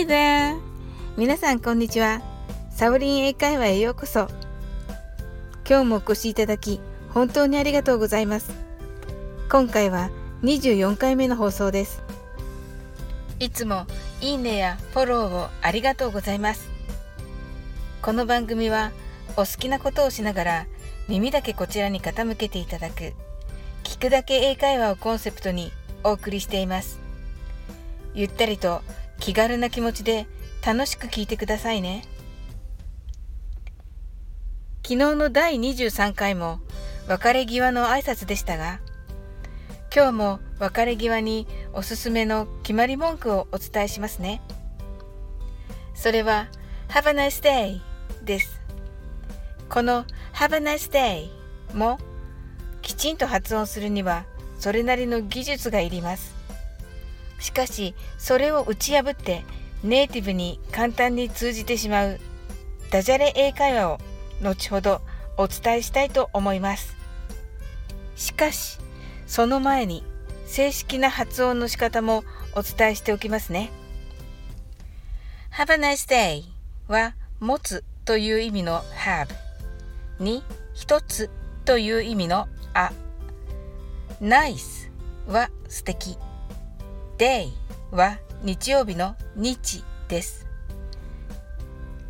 [0.00, 0.58] Hi there!
[1.18, 2.22] 皆さんこんにちは。
[2.70, 4.28] サオリン英会話へようこそ。
[5.68, 6.80] 今日もお越しいただき、
[7.10, 8.50] 本当にありがとうございます。
[9.50, 10.08] 今回は
[10.42, 12.02] 24回目の放送です。
[13.40, 13.84] いつも
[14.22, 16.70] いいねやフォローをありがとうございます。
[18.00, 18.92] この番組は
[19.36, 20.66] お好きなことをしながら
[21.08, 23.12] 耳だけこちらに傾けていただく
[23.84, 25.70] 聞くだけ英会話をコンセプトに
[26.04, 26.98] お送りしています。
[28.14, 28.80] ゆったりと
[29.20, 30.26] 気軽な気持ちで
[30.66, 32.02] 楽しく聞いてくださいね。
[34.82, 36.58] 昨日の第23回も
[37.06, 38.80] 別れ際の挨拶でしたが、
[39.94, 44.40] 今日も別れ際におすすめの決まり文句をお伝えしますね。
[45.94, 46.48] それは
[46.88, 47.80] Have a nice day
[48.24, 48.58] です。
[49.68, 51.28] この Have a nice day
[51.76, 51.98] も
[52.80, 54.24] きちんと発音するには
[54.58, 56.39] それなりの技術がいります。
[57.40, 59.44] しかしそれを打ち破って
[59.82, 62.20] ネイティブに簡単に通じてしまう
[62.90, 63.98] ダジャレ英会話を
[64.42, 65.00] 後ほど
[65.36, 66.96] お伝えしたいと思います。
[68.14, 68.78] しかし
[69.26, 70.04] その前に
[70.46, 73.70] 正式な発音の仕方もお伝えしておきますね。
[75.52, 76.42] Have a nice day
[76.88, 79.28] は持つという意味の have
[80.18, 80.42] に
[80.74, 81.30] 一つ
[81.64, 82.90] という意味の a
[84.20, 84.90] nice
[85.26, 86.18] は素敵
[87.20, 87.50] day
[87.90, 90.46] は日曜日の日です。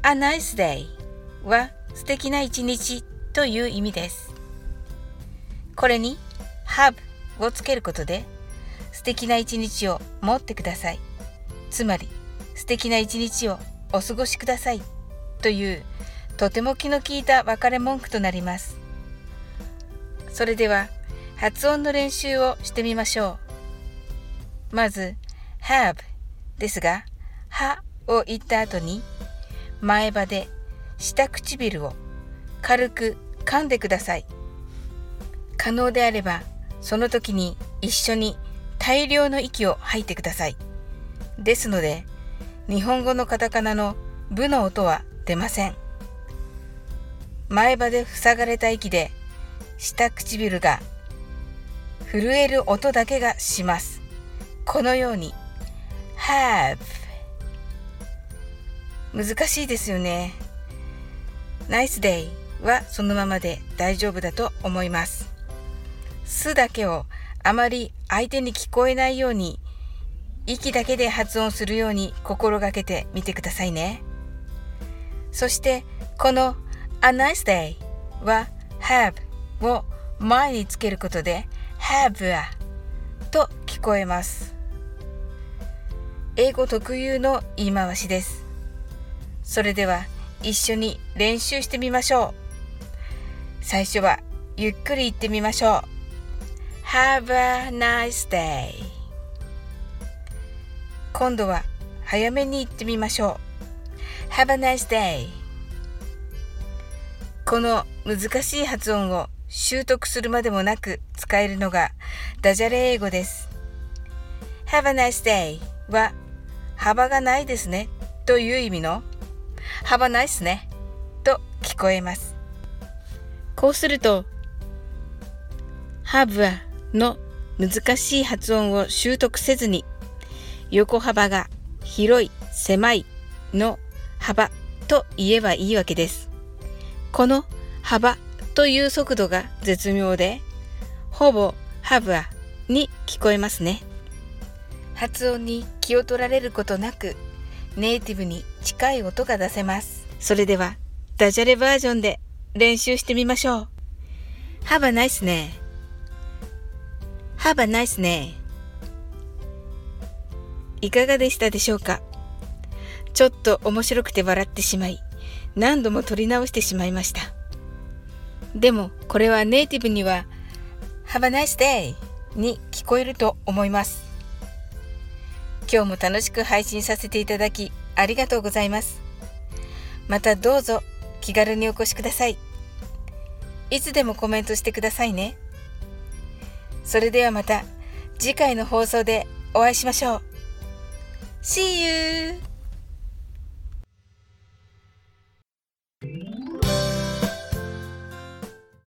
[0.05, 0.87] A nice day
[1.45, 3.03] は素敵な一日
[3.33, 4.33] という意味です。
[5.75, 6.17] これに
[6.65, 6.95] have
[7.41, 8.25] をつけることで
[8.93, 11.01] 素敵な一日を持ってください。
[11.73, 12.07] つまり
[12.55, 13.59] 素敵な一日を
[13.93, 14.81] お過ごしください
[15.43, 15.83] という
[16.37, 18.77] とても気の利いた別れ文句となります。
[20.33, 20.87] それでは
[21.35, 23.50] 発音の練習をしてみましょう。
[24.71, 25.17] まず
[25.63, 25.97] have
[26.59, 27.05] ですが、
[27.49, 29.03] はを言った後に
[29.81, 30.49] 前歯で
[30.99, 31.95] 下唇を
[32.63, 34.27] 軽く噛んでください。
[35.57, 36.43] 可能であれば
[36.81, 38.37] その時に一緒に
[38.79, 40.57] 大量の息を吐いてください。
[41.39, 42.05] ですので
[42.69, 43.97] 日本語のカタカナの
[44.31, 45.75] 部の音は出ません。
[47.49, 49.11] 前歯で塞がれた息で
[49.79, 50.79] 下唇が
[52.13, 54.00] 震える音だけがします。
[54.65, 55.35] このように
[56.17, 56.79] have
[59.15, 60.33] 難しいですよね。
[61.69, 62.29] nice day
[62.63, 65.33] はそのままで大丈夫だと思います。
[66.25, 67.07] すだけを
[67.43, 69.59] あまり相手に聞こえないように
[70.47, 74.03] 息だけで発音するように心がけてみてくださいね。
[75.33, 75.85] そして
[76.19, 76.57] この
[77.01, 77.77] a nice day
[78.25, 78.49] は
[78.81, 79.15] have
[79.61, 79.85] を
[80.19, 81.49] 前につけることで
[81.79, 82.43] have a
[83.31, 83.49] と
[83.81, 84.55] 聞こえます
[86.37, 88.45] 英語特有の言い回しです。
[89.43, 90.05] それでは
[90.43, 92.35] 一緒に練習してみましょ
[93.63, 93.65] う。
[93.65, 94.21] 最初は
[94.59, 95.83] ゆっくり言ってみましょ
[96.83, 96.87] う。
[96.89, 98.75] Have a nice day
[101.15, 101.63] 今度は
[102.05, 103.41] 早めに言ってみましょ
[104.29, 104.33] う。
[104.35, 105.27] Have a nice day
[107.47, 111.93] この難しい発音を習得するまでもなく使えるのが
[112.43, 113.50] ダジャレ英語です。
[114.71, 115.59] Have a nice day
[115.91, 116.13] は
[116.77, 117.89] 幅がないですね
[118.25, 119.03] という意味の
[119.83, 120.69] 幅ないっすね
[121.25, 122.37] と聞こえます。
[123.57, 124.25] こうすると
[126.05, 126.53] have
[126.95, 127.17] の
[127.59, 129.85] 難しい発音を習得せずに
[130.71, 131.49] 横幅が
[131.83, 133.05] 広い狭い
[133.53, 133.81] の
[134.21, 134.53] 幅
[134.87, 136.31] と言えばいいわけです。
[137.11, 137.45] この
[137.83, 138.19] 幅
[138.55, 140.41] という速度が絶妙で
[141.11, 142.23] ほぼ have
[142.69, 143.83] に聞こえますね。
[145.01, 147.17] 発音に気を取られることなく
[147.75, 150.07] ネイティブに近い音が出せます。
[150.19, 150.77] それでは
[151.17, 152.21] ダジャレバージョンで
[152.53, 153.69] 練習してみましょう。
[154.67, 155.55] Have a nice ね。
[157.39, 158.35] Have a nice ね。
[160.83, 162.03] いかがでしたでしょうか？
[163.15, 164.99] ちょっと面白くて笑ってしまい、
[165.57, 167.23] 何度も撮り直してしまいました。
[168.55, 170.27] でも、これはネイティブには
[171.07, 171.95] Have a nice day
[172.37, 174.10] に聞こえると思います。
[175.73, 179.01] 今日も楽しく配信させていただきありがとうございます。
[180.09, 180.83] またどうぞ
[181.21, 182.37] 気軽にお越しください。
[183.71, 185.37] いつでもコメントしてくださいね。
[186.85, 187.63] それではまた
[188.19, 190.23] 次回の放送でお会いしましょう。
[191.43, 192.50] See you!